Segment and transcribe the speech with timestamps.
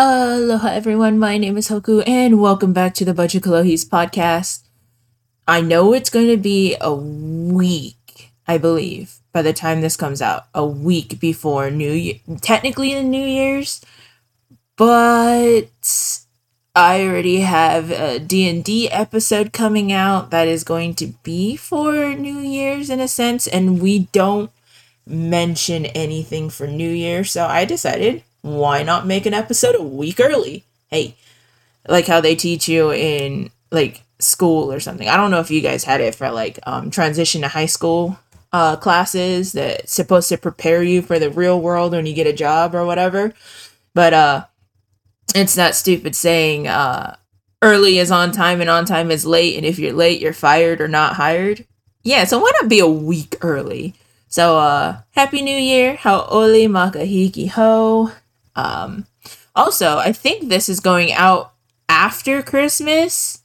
[0.00, 4.60] Aloha everyone, my name is Hoku and welcome back to the Budget Kalohi's podcast.
[5.48, 10.22] I know it's going to be a week, I believe, by the time this comes
[10.22, 10.46] out.
[10.54, 13.84] A week before New Year, technically the New Year's,
[14.76, 15.66] but
[16.76, 22.38] I already have a D&D episode coming out that is going to be for New
[22.38, 24.52] Year's in a sense and we don't
[25.04, 30.20] mention anything for New Year, so I decided why not make an episode a week
[30.20, 30.64] early?
[30.88, 31.16] Hey,
[31.88, 35.08] like how they teach you in like school or something.
[35.08, 38.18] I don't know if you guys had it for like um, transition to high school
[38.52, 42.32] uh, classes that's supposed to prepare you for the real world when you get a
[42.32, 43.32] job or whatever.
[43.94, 44.44] But uh,
[45.34, 47.16] it's that stupid saying uh,
[47.62, 49.56] early is on time and on time is late.
[49.56, 51.66] And if you're late, you're fired or not hired.
[52.02, 53.94] Yeah, so why not be a week early?
[54.28, 55.96] So, uh, Happy New Year.
[55.96, 58.12] Hau'oli makahiki ho.
[58.58, 59.06] Um,
[59.54, 61.52] also, I think this is going out
[61.88, 63.42] after Christmas.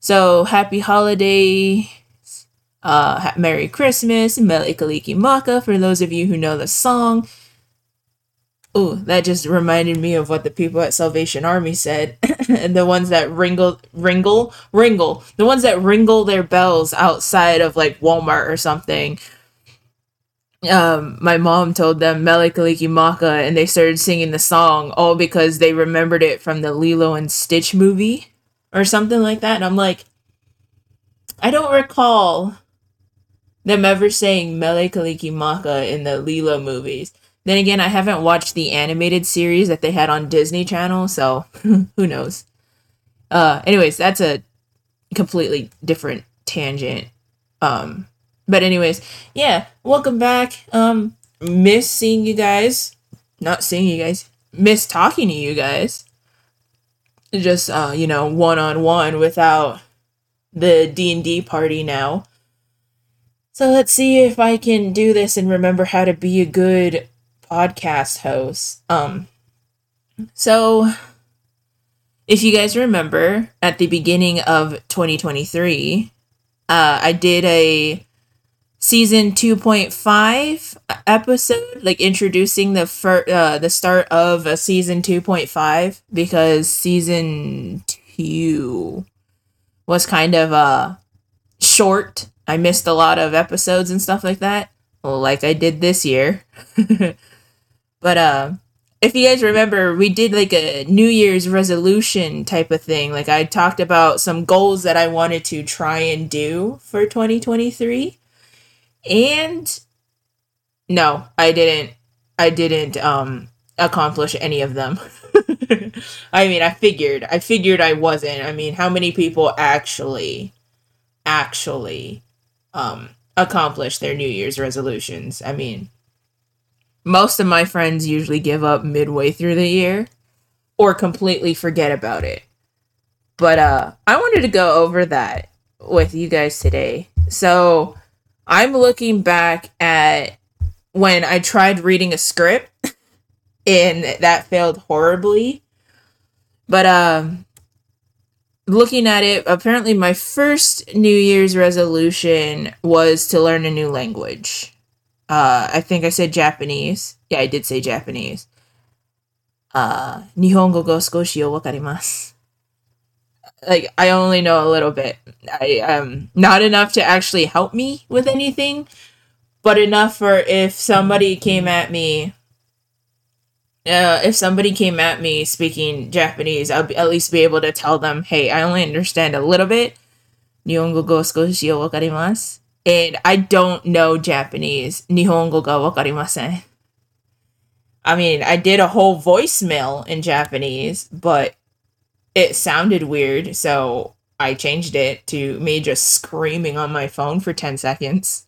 [0.00, 1.90] So happy holiday,
[2.82, 7.28] uh, Merry Christmas, Mele Kalikimaka for those of you who know the song.
[8.76, 12.18] Ooh, that just reminded me of what the people at Salvation Army said.
[12.48, 17.76] and the ones that ringle, ringle, ringle, the ones that ringle their bells outside of
[17.76, 19.18] like Walmart or something
[20.68, 25.58] um, my mom told them Mele Kalikimaka and they started singing the song all because
[25.58, 28.32] they remembered it from the Lilo and Stitch movie
[28.72, 29.56] or something like that.
[29.56, 30.04] And I'm like,
[31.40, 32.56] I don't recall
[33.64, 37.12] them ever saying Mele Kalikimaka in the Lilo movies.
[37.44, 41.44] Then again, I haven't watched the animated series that they had on Disney Channel, so
[41.62, 42.44] who knows.
[43.30, 44.42] Uh anyways, that's a
[45.14, 47.08] completely different tangent.
[47.60, 48.06] Um
[48.46, 49.00] but anyways,
[49.34, 50.64] yeah, welcome back.
[50.72, 52.94] Um, miss seeing you guys.
[53.40, 54.28] Not seeing you guys.
[54.52, 56.04] Miss talking to you guys.
[57.32, 59.80] Just uh, you know, one on one without
[60.52, 62.24] the D and D party now.
[63.52, 67.08] So let's see if I can do this and remember how to be a good
[67.48, 68.82] podcast host.
[68.88, 69.28] Um,
[70.32, 70.92] so
[72.26, 76.10] if you guys remember at the beginning of 2023,
[76.68, 78.04] uh, I did a
[78.84, 86.68] season 2.5 episode like introducing the fir- uh, the start of a season 2.5 because
[86.68, 89.06] season 2
[89.86, 90.96] was kind of uh
[91.58, 92.26] short.
[92.46, 94.70] I missed a lot of episodes and stuff like that
[95.02, 96.44] like i did this year.
[98.02, 98.52] But uh
[99.00, 103.12] if you guys remember we did like a new year's resolution type of thing.
[103.12, 108.18] Like i talked about some goals that i wanted to try and do for 2023
[109.08, 109.80] and
[110.88, 111.94] no, I didn't
[112.38, 113.48] I didn't um
[113.78, 114.98] accomplish any of them.
[116.32, 117.24] I mean, I figured.
[117.24, 118.44] I figured I wasn't.
[118.44, 120.52] I mean, how many people actually
[121.26, 122.22] actually
[122.72, 125.42] um accomplish their New Year's resolutions?
[125.44, 125.90] I mean,
[127.04, 130.06] most of my friends usually give up midway through the year
[130.76, 132.42] or completely forget about it.
[133.36, 135.48] But uh I wanted to go over that
[135.80, 137.08] with you guys today.
[137.28, 137.96] So,
[138.46, 140.38] I'm looking back at
[140.92, 142.70] when I tried reading a script
[143.66, 145.62] and that failed horribly.
[146.68, 147.46] But um
[148.66, 154.74] looking at it, apparently my first New Year's resolution was to learn a new language.
[155.28, 157.16] Uh I think I said Japanese.
[157.30, 158.46] Yeah, I did say Japanese.
[159.72, 162.34] Uh Nihongo go skoshi o wakarimasu
[163.68, 165.16] like I only know a little bit.
[165.50, 168.88] I um not enough to actually help me with anything,
[169.62, 172.34] but enough for if somebody came at me
[173.86, 177.72] uh, if somebody came at me speaking Japanese, I'll be, at least be able to
[177.72, 179.96] tell them, "Hey, I only understand a little bit.
[180.66, 185.02] Nihongo go skoshi o wakarimasu." And I don't know Japanese.
[185.08, 186.62] Nihongo ga wakarimasen.
[188.04, 191.54] I mean, I did a whole voicemail in Japanese, but
[192.34, 197.52] it sounded weird, so I changed it to me just screaming on my phone for
[197.52, 198.46] 10 seconds.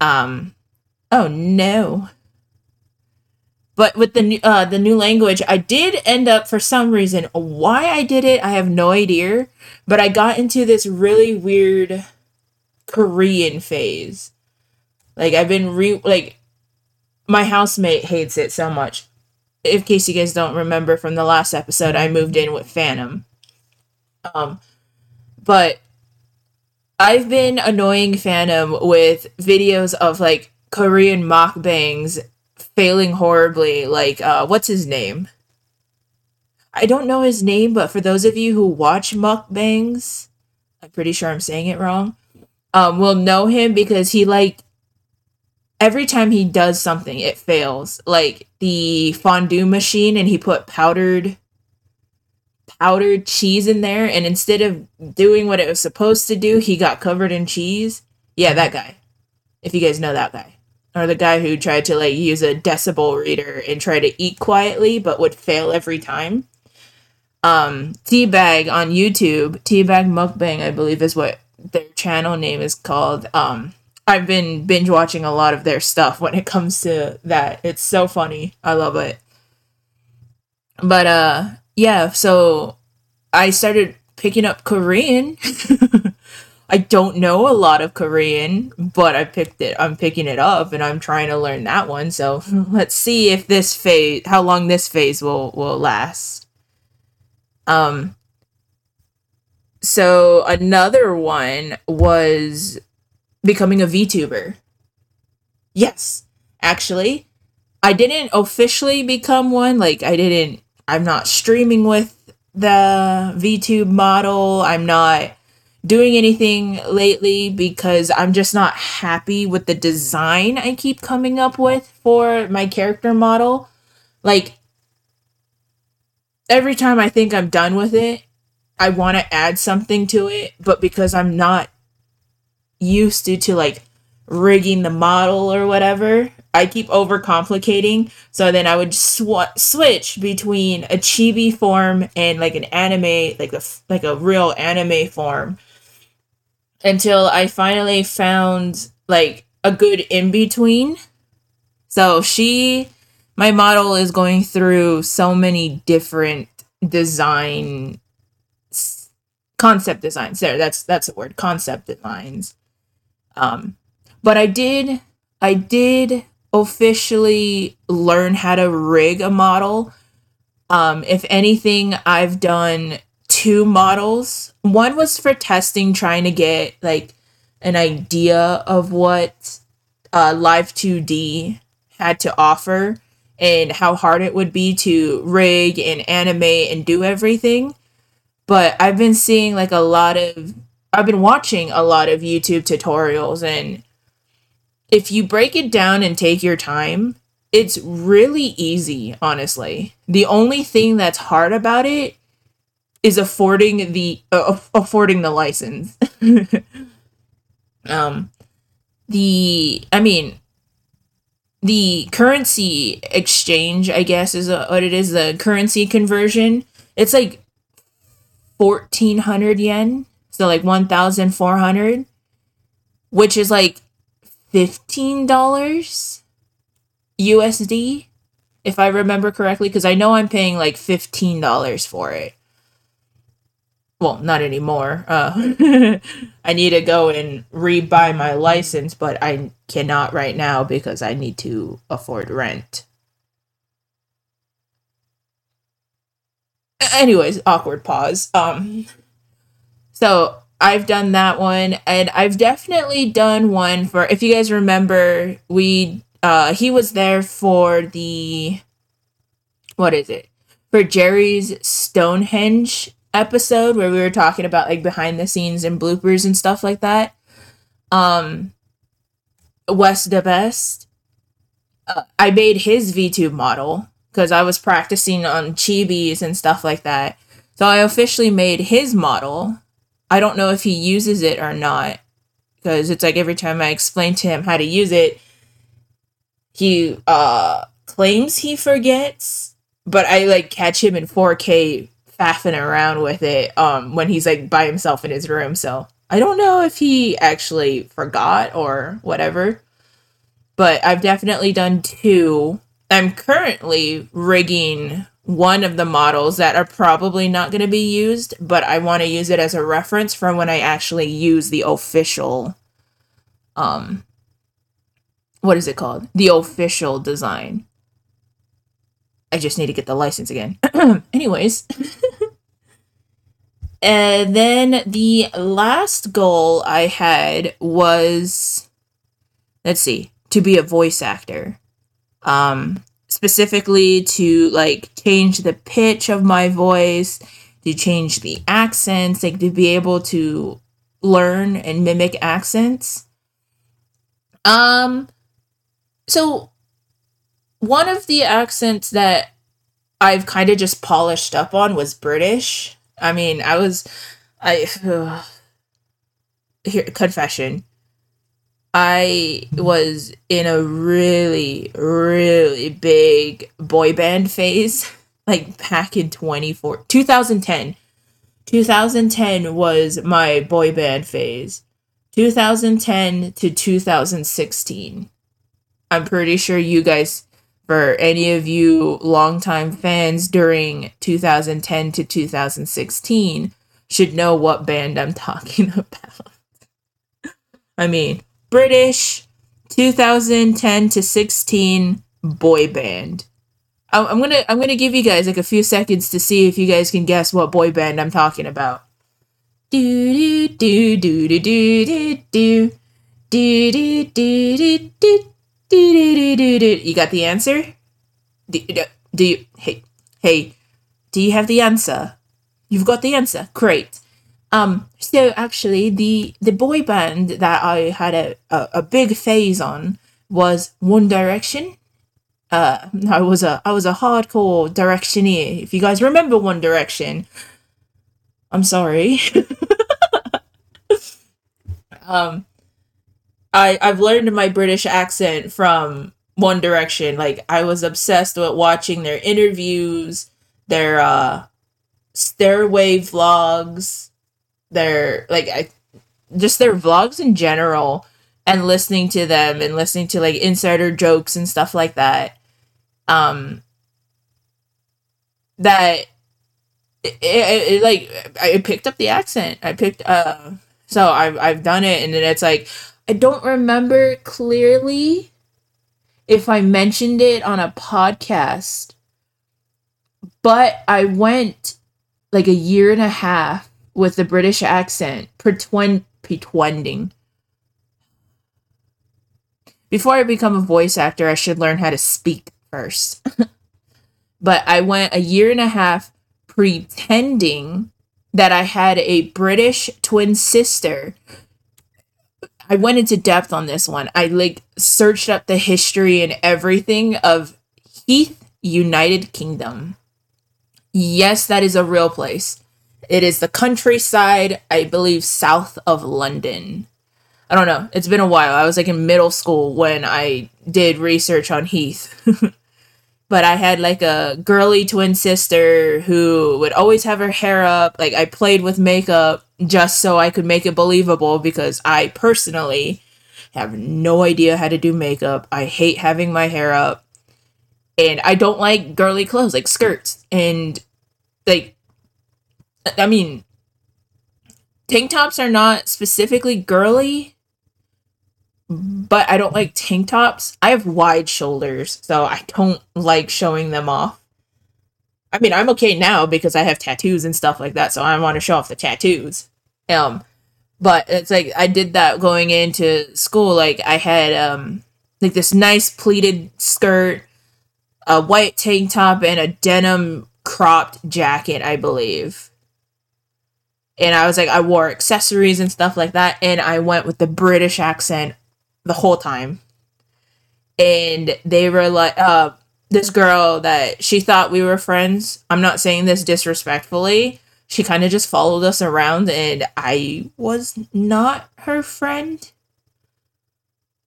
[0.00, 0.54] Um
[1.12, 2.08] oh no.
[3.76, 7.28] But with the new uh the new language, I did end up for some reason
[7.32, 9.48] why I did it, I have no idea,
[9.86, 12.04] but I got into this really weird
[12.86, 14.32] Korean phase.
[15.16, 16.36] Like I've been re like
[17.26, 19.06] my housemate hates it so much
[19.64, 23.24] in case you guys don't remember from the last episode, I moved in with Phantom.
[24.34, 24.60] Um,
[25.42, 25.78] but
[26.98, 32.20] I've been annoying Phantom with videos of like Korean mukbangs
[32.56, 33.86] failing horribly.
[33.86, 35.28] Like, uh, what's his name?
[36.72, 40.28] I don't know his name, but for those of you who watch mukbangs,
[40.82, 42.16] I'm pretty sure I'm saying it wrong.
[42.72, 44.58] Um, will know him because he like
[45.80, 48.00] every time he does something, it fails.
[48.06, 51.36] Like the fondue machine, and he put powdered
[52.66, 56.76] powdered cheese in there, and instead of doing what it was supposed to do, he
[56.76, 58.02] got covered in cheese.
[58.36, 58.96] Yeah, that guy.
[59.62, 60.56] If you guys know that guy.
[60.94, 64.38] Or the guy who tried to like use a decibel reader and try to eat
[64.38, 66.46] quietly but would fail every time.
[67.42, 73.26] Um, Teabag on YouTube, Teabag Mukbang, I believe is what their channel name is called.
[73.34, 73.74] Um,
[74.06, 77.60] I've been binge watching a lot of their stuff when it comes to that.
[77.62, 78.54] It's so funny.
[78.62, 79.18] I love it.
[80.82, 82.76] But uh yeah, so
[83.32, 85.36] I started picking up Korean.
[86.68, 89.76] I don't know a lot of Korean, but I picked it.
[89.78, 92.10] I'm picking it up and I'm trying to learn that one.
[92.10, 96.46] So let's see if this phase how long this phase will will last.
[97.66, 98.16] Um
[99.82, 102.80] so another one was
[103.44, 104.56] becoming a VTuber.
[105.74, 106.24] Yes,
[106.62, 107.28] actually,
[107.82, 109.78] I didn't officially become one.
[109.78, 114.62] Like, I didn't, I'm not streaming with the VTube model.
[114.62, 115.32] I'm not
[115.84, 121.58] doing anything lately because I'm just not happy with the design I keep coming up
[121.58, 123.68] with for my character model.
[124.22, 124.58] Like,
[126.48, 128.22] every time I think I'm done with it,
[128.78, 131.68] I want to add something to it, but because I'm not
[132.80, 133.82] used to to like
[134.26, 138.10] rigging the model or whatever, I keep overcomplicating.
[138.30, 143.52] So then I would sw- switch between a chibi form and like an anime, like
[143.52, 145.58] a like a real anime form,
[146.84, 150.96] until I finally found like a good in between.
[151.88, 152.88] So she,
[153.36, 156.48] my model is going through so many different
[156.86, 158.00] design
[159.58, 160.40] concept designs.
[160.40, 162.54] There, that's that's the word, concept designs.
[163.36, 163.76] Um,
[164.22, 165.00] but I did,
[165.42, 166.24] I did
[166.54, 169.92] officially learn how to rig a model.
[170.70, 172.98] Um, if anything, I've done
[173.28, 174.54] two models.
[174.62, 177.14] One was for testing, trying to get like
[177.60, 179.58] an idea of what
[180.12, 181.60] uh, Live 2D
[181.98, 182.98] had to offer
[183.38, 187.74] and how hard it would be to rig and animate and do everything.
[188.46, 190.54] But I've been seeing like a lot of
[190.92, 193.82] I've been watching a lot of YouTube tutorials and
[194.94, 197.16] if you break it down and take your time,
[197.50, 199.96] it's really easy, honestly.
[200.06, 202.16] The only thing that's hard about it
[203.02, 205.98] is affording the uh, affording the license.
[207.86, 208.30] um
[209.08, 210.38] the I mean
[211.60, 216.64] the currency exchange, I guess is a, what it is, the currency conversion.
[216.94, 217.42] It's like
[218.58, 222.06] 1400 yen so like 1400
[223.10, 223.80] which is like
[224.54, 226.22] $15
[227.20, 228.06] USD
[228.64, 232.34] if I remember correctly cuz I know I'm paying like $15 for it.
[234.00, 235.04] Well, not anymore.
[235.08, 235.32] Uh
[236.44, 241.14] I need to go and re-buy my license, but I cannot right now because I
[241.14, 242.84] need to afford rent.
[246.92, 248.30] Anyways, awkward pause.
[248.34, 248.86] Um
[249.92, 254.06] so I've done that one, and I've definitely done one for.
[254.06, 258.60] If you guys remember, we uh he was there for the
[259.76, 260.28] what is it
[260.70, 266.26] for Jerry's Stonehenge episode where we were talking about like behind the scenes and bloopers
[266.26, 267.14] and stuff like that.
[267.92, 268.52] Um,
[269.68, 270.88] West the Best.
[271.86, 276.82] Uh, I made his VTube model because I was practicing on chibis and stuff like
[276.82, 277.18] that.
[277.54, 279.58] So I officially made his model
[280.10, 282.00] I don't know if he uses it or not
[282.56, 285.20] because it's like every time I explain to him how to use it,
[286.52, 289.54] he uh claims he forgets,
[289.86, 294.48] but I like catch him in 4K faffing around with it um when he's like
[294.48, 295.54] by himself in his room.
[295.54, 299.60] So I don't know if he actually forgot or whatever.
[300.56, 302.60] But I've definitely done two.
[302.90, 308.34] I'm currently rigging one of the models that are probably not going to be used,
[308.40, 311.64] but I want to use it as a reference for when I actually use the
[311.66, 312.54] official
[313.56, 314.04] um
[315.40, 316.08] what is it called?
[316.14, 317.66] The official design.
[319.30, 320.58] I just need to get the license again.
[321.12, 321.66] Anyways,
[323.82, 328.68] and then the last goal I had was
[329.64, 331.58] let's see, to be a voice actor.
[332.22, 332.82] Um
[333.24, 337.18] specifically to like change the pitch of my voice,
[337.64, 340.60] to change the accents, like to be able to
[341.00, 343.06] learn and mimic accents.
[344.44, 345.08] Um
[346.06, 346.50] so
[347.60, 349.30] one of the accents that
[350.02, 352.76] I've kind of just polished up on was British.
[353.00, 353.88] I mean, I was
[354.38, 355.22] I uh,
[356.64, 357.64] here confession.
[358.76, 364.90] I was in a really really big boy band phase
[365.28, 367.76] like back in 24 2010.
[368.46, 371.62] 2010 was my boy band phase.
[372.16, 375.10] 2010 to 2016.
[375.90, 377.26] I'm pretty sure you guys
[377.66, 383.52] for any of you longtime fans during 2010 to 2016
[383.88, 386.32] should know what band I'm talking about.
[387.78, 388.22] I mean,
[388.54, 389.26] British
[389.70, 393.26] 2010 to 16 boy band.
[393.90, 396.68] I'm gonna I'm gonna give you guys like a few seconds to see if you
[396.68, 398.84] guys can guess what boy band I'm talking about.
[399.70, 402.70] Do do do do do do do
[403.28, 404.78] do do do do
[405.68, 407.74] do do do do you got the answer?
[408.48, 408.60] Do,
[409.12, 409.46] do you?
[409.58, 409.82] Hey,
[410.22, 410.54] hey,
[411.10, 412.18] do you have the answer?
[412.68, 413.48] You've got the answer.
[413.52, 413.98] Great.
[414.54, 419.60] Um, so actually, the the boy band that I had a, a, a big phase
[419.60, 419.98] on
[420.30, 421.76] was One Direction.
[422.52, 425.60] Uh, I was a I was a hardcore Directioner.
[425.60, 427.26] If you guys remember One Direction,
[428.52, 429.18] I'm sorry.
[432.06, 432.46] um,
[433.52, 437.16] I I've learned my British accent from One Direction.
[437.16, 440.30] Like I was obsessed with watching their interviews,
[440.68, 441.46] their uh
[442.12, 444.10] stairway vlogs,
[444.74, 445.68] their like I
[446.36, 448.06] just their vlogs in general
[448.46, 452.36] and listening to them and listening to like insider jokes and stuff like that.
[453.08, 453.62] Um
[455.58, 456.06] that
[457.02, 459.58] it, it, it, like I picked up the accent.
[459.62, 460.52] I picked uh
[460.86, 462.68] so I've I've done it and then it's like
[463.08, 465.30] I don't remember clearly
[466.26, 468.94] if I mentioned it on a podcast,
[470.42, 471.76] but I went
[472.32, 477.12] like a year and a half with the British accent, pretend, pretending.
[479.90, 483.26] Before I become a voice actor, I should learn how to speak first.
[484.40, 486.10] but I went a year and a half
[486.46, 487.90] pretending
[488.32, 491.14] that I had a British twin sister
[492.68, 494.10] I went into depth on this one.
[494.14, 497.56] I like searched up the history and everything of
[498.06, 499.96] Heath United Kingdom.
[500.92, 502.62] Yes, that is a real place.
[503.08, 506.86] It is the countryside, I believe, south of London.
[507.50, 507.88] I don't know.
[507.92, 508.54] It's been a while.
[508.54, 512.10] I was like in middle school when I did research on Heath.
[513.28, 517.96] but I had like a girly twin sister who would always have her hair up.
[517.98, 523.02] Like I played with makeup just so I could make it believable because I personally
[523.52, 525.46] have no idea how to do makeup.
[525.52, 527.04] I hate having my hair up.
[527.96, 530.82] And I don't like girly clothes like skirts and
[531.46, 531.76] like
[532.98, 533.44] I mean
[534.86, 537.34] tank tops are not specifically girly,
[538.68, 540.56] but I don't like tank tops.
[540.62, 544.20] I have wide shoulders, so I don't like showing them off.
[545.32, 548.18] I mean, I'm okay now because I have tattoos and stuff like that, so I
[548.18, 549.48] want to show off the tattoos.
[549.88, 550.22] Um,
[550.80, 553.54] but it's like I did that going into school.
[553.54, 554.82] Like I had um
[555.20, 557.22] like this nice pleated skirt,
[558.06, 562.50] a white tank top, and a denim cropped jacket, I believe.
[563.98, 567.18] And I was like, I wore accessories and stuff like that, and I went with
[567.18, 568.34] the British accent
[568.84, 569.60] the whole time.
[570.78, 572.50] And they were like, uh,
[572.90, 575.44] this girl that she thought we were friends.
[575.50, 577.40] I'm not saying this disrespectfully.
[577.66, 582.50] She kind of just followed us around, and I was not her friend.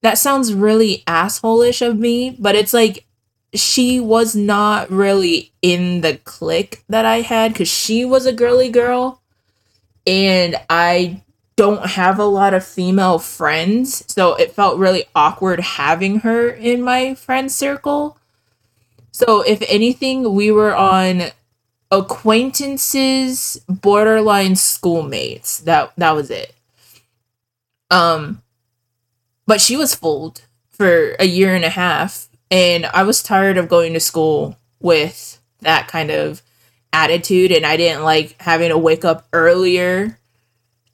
[0.02, 3.06] That sounds really assholish of me, but it's like
[3.54, 8.70] she was not really in the clique that I had because she was a girly
[8.70, 9.22] girl,
[10.08, 11.22] and I
[11.58, 16.82] don't have a lot of female friends, so it felt really awkward having her in
[16.82, 18.18] my friend circle.
[19.12, 21.32] So, if anything, we were on
[21.92, 25.60] acquaintances, borderline schoolmates.
[25.60, 26.54] That that was it.
[27.90, 28.42] Um
[29.46, 33.70] but she was fooled for a year and a half and I was tired of
[33.70, 36.42] going to school with that kind of
[36.94, 40.18] attitude and I didn't like having to wake up earlier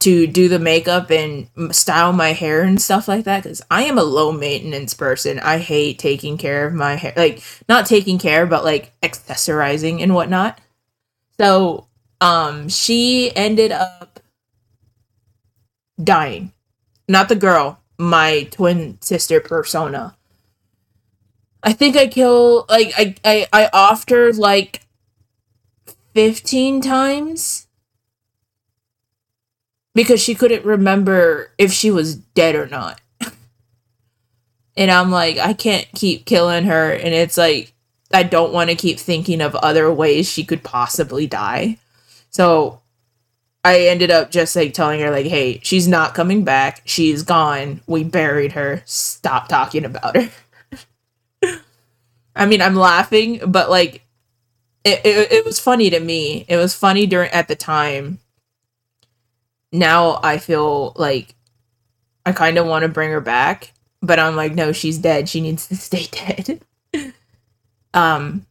[0.03, 3.97] to do the makeup and style my hair and stuff like that because I am
[3.97, 5.39] a low maintenance person.
[5.39, 10.13] I hate taking care of my hair, like not taking care, but like accessorizing and
[10.13, 10.59] whatnot.
[11.39, 11.87] So,
[12.19, 14.19] um, she ended up
[16.03, 16.51] dying.
[17.07, 20.17] Not the girl, my twin sister persona.
[21.63, 24.81] I think I kill like I I I offed her like
[26.13, 27.67] fifteen times
[29.95, 32.99] because she couldn't remember if she was dead or not.
[34.77, 36.91] and I'm like, I can't keep killing her.
[36.91, 37.73] And it's like,
[38.11, 41.77] I don't want to keep thinking of other ways she could possibly die.
[42.29, 42.81] So
[43.63, 46.81] I ended up just like telling her, like, hey, she's not coming back.
[46.85, 47.81] She's gone.
[47.87, 48.83] We buried her.
[48.85, 50.29] Stop talking about her.
[52.35, 54.02] I mean, I'm laughing, but like,
[54.83, 56.45] it, it, it was funny to me.
[56.47, 58.19] It was funny during at the time
[59.73, 61.35] now I feel like
[62.25, 65.27] I kind of want to bring her back, but I'm like, no, she's dead.
[65.27, 66.61] She needs to stay dead.
[67.93, 68.45] um.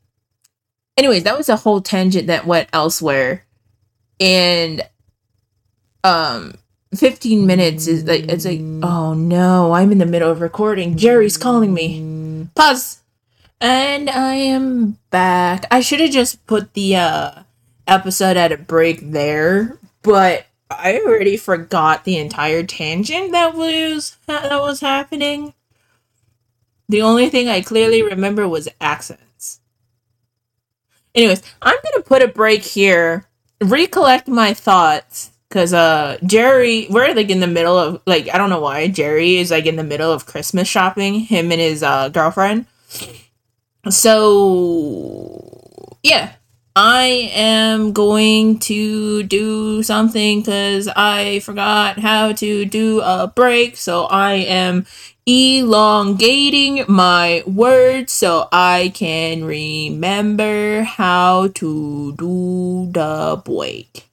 [0.98, 3.46] Anyways, that was a whole tangent that went elsewhere,
[4.20, 4.82] and
[6.04, 6.52] um,
[6.94, 10.98] 15 minutes is like it's like oh no, I'm in the middle of recording.
[10.98, 12.48] Jerry's calling me.
[12.54, 13.01] Pause.
[13.62, 15.66] And I am back.
[15.70, 17.42] I should have just put the uh
[17.86, 24.50] episode at a break there, but I already forgot the entire tangent that was that
[24.60, 25.54] was happening.
[26.88, 29.60] The only thing I clearly remember was accents.
[31.14, 33.28] Anyways, I'm gonna put a break here,
[33.60, 38.50] recollect my thoughts, cause uh Jerry, we're like in the middle of like I don't
[38.50, 42.08] know why Jerry is like in the middle of Christmas shopping, him and his uh
[42.08, 42.66] girlfriend.
[43.90, 45.42] So
[46.02, 46.34] yeah,
[46.74, 53.76] I am going to do something because I forgot how to do a break.
[53.76, 54.86] So I am
[55.26, 64.08] elongating my words so I can remember how to do the break.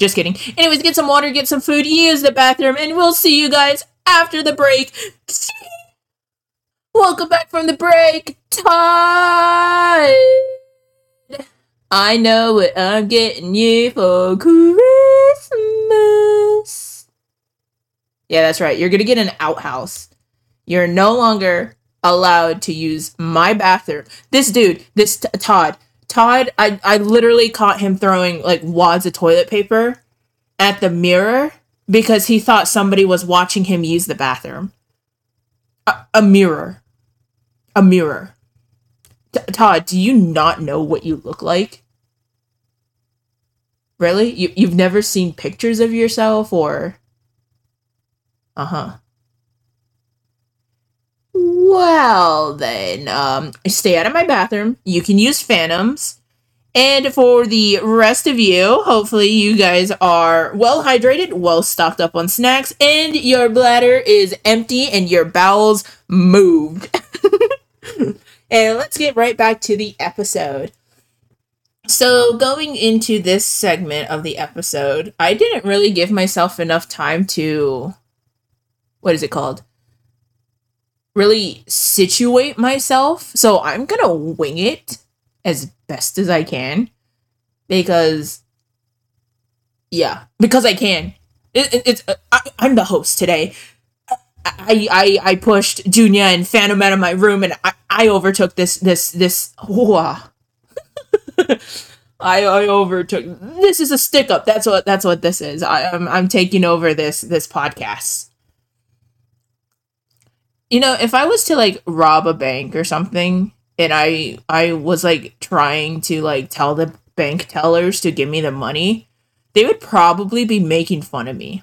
[0.00, 0.36] Just kidding.
[0.56, 3.84] Anyways, get some water, get some food, use the bathroom, and we'll see you guys
[4.06, 4.92] after the break.
[6.94, 8.36] Welcome back from the break.
[8.50, 8.68] Time.
[11.90, 14.76] I know what I'm getting you for Christmas.
[18.28, 18.78] Yeah, that's right.
[18.78, 20.10] You're going to get an outhouse.
[20.66, 24.04] You're no longer allowed to use my bathroom.
[24.30, 25.78] This dude, this t- Todd,
[26.08, 30.02] Todd, I, I literally caught him throwing like wads of toilet paper
[30.58, 31.52] at the mirror
[31.88, 34.72] because he thought somebody was watching him use the bathroom.
[35.86, 36.81] A, a mirror.
[37.76, 38.34] A mirror.
[39.32, 41.82] T- Todd, do you not know what you look like?
[43.98, 44.30] Really?
[44.30, 46.98] You you've never seen pictures of yourself or
[48.56, 48.98] Uh-huh.
[51.34, 54.76] Well, then, um, stay out of my bathroom.
[54.84, 56.18] You can use phantoms.
[56.74, 62.16] And for the rest of you, hopefully you guys are well hydrated, well stocked up
[62.16, 66.90] on snacks, and your bladder is empty and your bowels moved.
[68.50, 70.72] and let's get right back to the episode.
[71.88, 77.26] So, going into this segment of the episode, I didn't really give myself enough time
[77.28, 77.94] to.
[79.00, 79.62] What is it called?
[81.14, 83.32] Really situate myself.
[83.34, 84.98] So, I'm gonna wing it
[85.44, 86.88] as best as I can.
[87.66, 88.42] Because.
[89.90, 91.14] Yeah, because I can.
[91.52, 92.04] It, it, it's.
[92.30, 93.54] I, I'm the host today.
[94.44, 98.54] I, I I pushed Junior and Phantom out of my room and I, I overtook
[98.54, 99.54] this this this
[102.22, 103.24] I, I overtook.
[103.40, 104.46] This is a stick up.
[104.46, 105.62] That's what that's what this is.
[105.62, 108.30] I, I'm I'm taking over this this podcast.
[110.70, 114.72] You know, if I was to like rob a bank or something, and I I
[114.72, 119.08] was like trying to like tell the bank tellers to give me the money,
[119.52, 121.62] they would probably be making fun of me.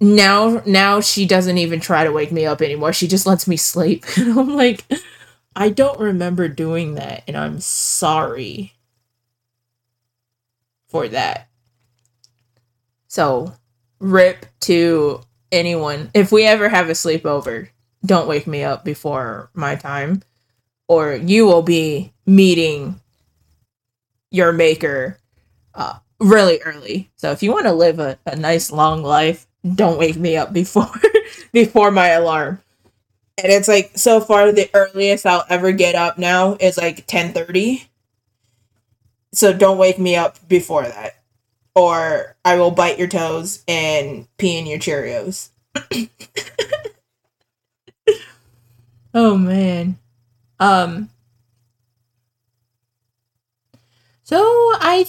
[0.00, 2.92] now now she doesn't even try to wake me up anymore.
[2.92, 4.04] She just lets me sleep.
[4.16, 4.84] And I'm like,
[5.54, 8.74] I don't remember doing that, and I'm sorry
[10.88, 11.48] for that.
[13.08, 13.54] So,
[13.98, 16.10] rip to anyone.
[16.12, 17.68] If we ever have a sleepover,
[18.04, 20.22] don't wake me up before my time,
[20.88, 23.00] or you will be meeting
[24.30, 25.18] your maker
[25.74, 27.10] uh, really early.
[27.16, 30.52] So, if you want to live a, a nice long life, don't wake me up
[30.52, 30.90] before
[31.52, 32.60] before my alarm.
[33.38, 37.88] And it's like so far the earliest I'll ever get up now is like 10:30.
[39.32, 41.16] So don't wake me up before that.
[41.74, 45.50] Or I will bite your toes and pee in your Cheerios.
[49.14, 49.98] oh man.
[50.58, 51.10] Um
[54.22, 54.36] So
[54.80, 55.04] I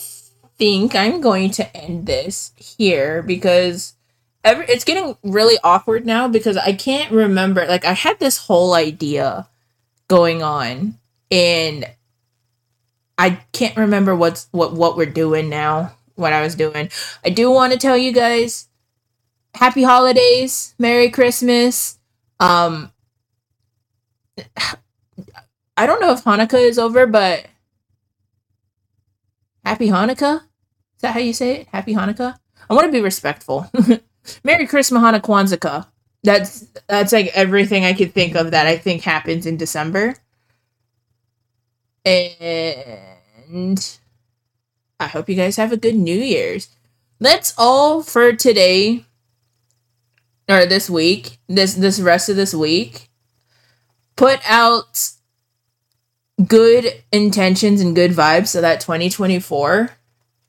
[0.59, 3.95] think I'm going to end this here because
[4.43, 8.73] every it's getting really awkward now because I can't remember like I had this whole
[8.75, 9.47] idea
[10.09, 10.99] going on
[11.31, 11.89] and
[13.17, 16.91] I can't remember what's what what we're doing now, what I was doing.
[17.25, 18.69] I do want to tell you guys
[19.55, 21.99] happy holidays, Merry Christmas.
[22.39, 22.91] Um
[25.77, 27.47] I don't know if Hanukkah is over, but
[29.65, 30.43] Happy Hanukkah?
[30.97, 31.67] Is that how you say it?
[31.67, 32.37] Happy Hanukkah?
[32.67, 33.69] I want to be respectful.
[34.43, 35.85] Merry Christmas, Hana Kwanzaa.
[36.23, 40.15] That's that's like everything I could think of that I think happens in December.
[42.03, 43.97] And
[44.99, 46.69] I hope you guys have a good New Year's.
[47.19, 49.05] That's all for today
[50.49, 51.37] or this week.
[51.47, 53.09] This this rest of this week.
[54.15, 55.11] Put out
[56.47, 59.96] good intentions and good vibes so that 2024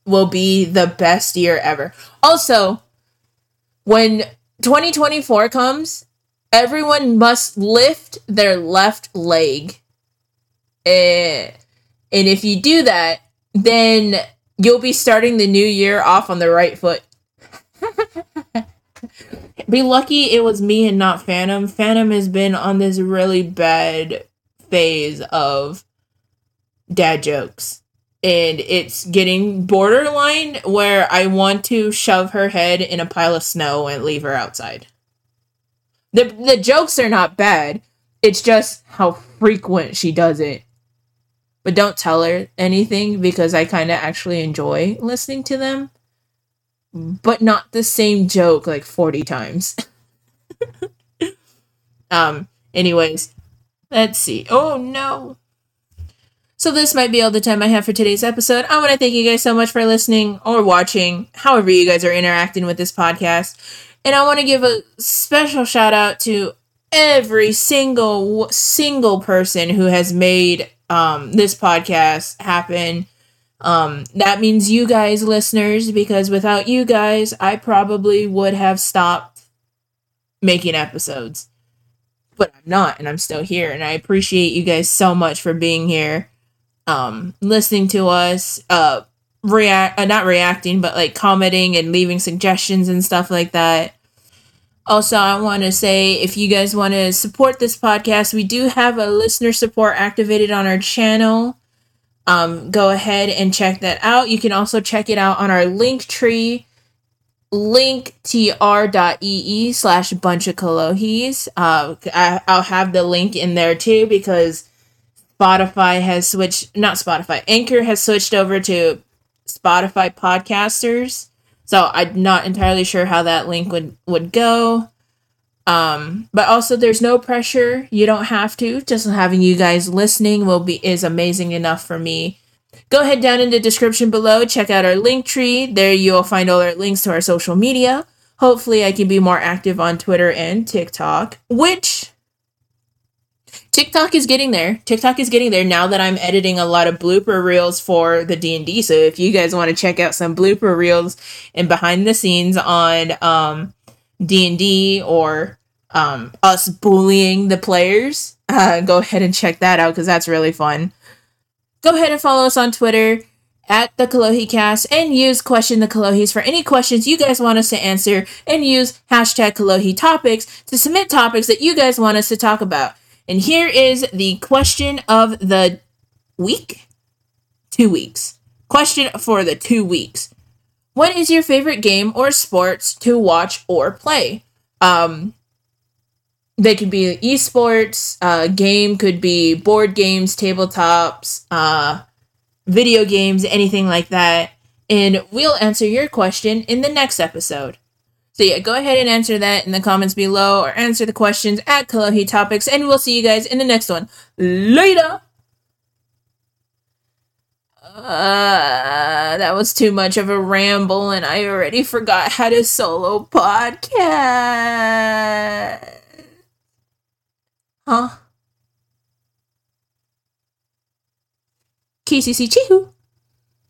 [0.08, 1.92] will be the best year ever.
[2.22, 2.82] Also,
[3.84, 4.24] when
[4.62, 6.06] 2024 comes,
[6.52, 9.78] everyone must lift their left leg.
[10.84, 11.52] And,
[12.10, 13.20] and if you do that,
[13.54, 14.16] then
[14.56, 17.02] you'll be starting the new year off on the right foot.
[19.68, 21.68] be lucky it was me and not Phantom.
[21.68, 24.24] Phantom has been on this really bad
[24.70, 25.84] phase of
[26.92, 27.82] dad jokes.
[28.22, 33.44] And it's getting borderline where I want to shove her head in a pile of
[33.44, 34.88] snow and leave her outside.
[36.12, 37.82] The the jokes are not bad.
[38.22, 40.62] It's just how frequent she does it.
[41.62, 45.90] But don't tell her anything because I kind of actually enjoy listening to them.
[46.92, 49.76] But not the same joke like 40 times.
[52.10, 53.34] um anyways,
[53.90, 54.46] let's see.
[54.50, 55.36] Oh no.
[56.60, 58.64] So this might be all the time I have for today's episode.
[58.64, 62.04] I want to thank you guys so much for listening or watching, however you guys
[62.04, 63.56] are interacting with this podcast.
[64.04, 66.54] And I want to give a special shout out to
[66.90, 73.06] every single single person who has made um, this podcast happen.
[73.60, 79.42] Um, that means you guys, listeners, because without you guys, I probably would have stopped
[80.42, 81.50] making episodes.
[82.36, 85.54] But I'm not, and I'm still here, and I appreciate you guys so much for
[85.54, 86.30] being here
[86.88, 89.02] um, listening to us, uh,
[89.42, 93.94] react, uh, not reacting, but like commenting and leaving suggestions and stuff like that.
[94.86, 98.68] Also, I want to say if you guys want to support this podcast, we do
[98.68, 101.58] have a listener support activated on our channel.
[102.26, 104.30] Um, go ahead and check that out.
[104.30, 106.66] You can also check it out on our link tree,
[107.52, 108.12] linktr.ee
[109.72, 111.48] slash bunch of Kalohis.
[111.54, 114.67] Uh, I, I'll have the link in there too because
[115.40, 119.02] Spotify has switched, not Spotify, Anchor has switched over to
[119.46, 121.28] Spotify podcasters.
[121.64, 124.88] So I'm not entirely sure how that link would would go.
[125.66, 127.88] Um, but also there's no pressure.
[127.90, 128.80] You don't have to.
[128.80, 132.40] Just having you guys listening will be is amazing enough for me.
[132.88, 135.66] Go ahead down in the description below, check out our link tree.
[135.66, 138.06] There you'll find all our links to our social media.
[138.38, 142.12] Hopefully I can be more active on Twitter and TikTok, which
[143.70, 144.80] TikTok is getting there.
[144.84, 148.36] TikTok is getting there now that I'm editing a lot of blooper reels for the
[148.36, 148.82] D&D.
[148.82, 151.16] So if you guys want to check out some blooper reels
[151.54, 153.74] and behind the scenes on um
[154.24, 155.58] D&D or
[155.90, 160.52] um us bullying the players, uh, go ahead and check that out cuz that's really
[160.52, 160.92] fun.
[161.82, 163.20] Go ahead and follow us on Twitter
[163.68, 167.58] at the Kalohi Cast and use question the Kalohis for any questions you guys want
[167.58, 172.16] us to answer and use hashtag Kalohi topics to submit topics that you guys want
[172.16, 172.94] us to talk about.
[173.28, 175.80] And here is the question of the
[176.38, 176.88] week.
[177.70, 178.38] Two weeks.
[178.68, 180.34] Question for the two weeks.
[180.94, 184.42] What is your favorite game or sports to watch or play?
[184.80, 185.34] Um,
[186.56, 188.18] they could be esports.
[188.20, 192.02] Uh, game could be board games, tabletops, uh,
[192.66, 194.52] video games, anything like that.
[194.90, 197.76] And we'll answer your question in the next episode.
[198.38, 201.60] So yeah, go ahead and answer that in the comments below or answer the questions
[201.66, 204.08] at Kalohi Topics and we'll see you guys in the next one.
[204.36, 205.20] Later!
[207.82, 213.24] Uh, that was too much of a ramble and I already forgot how to solo
[213.24, 213.98] podcast.
[217.88, 218.08] Huh?
[222.06, 222.92] KCC Chihu.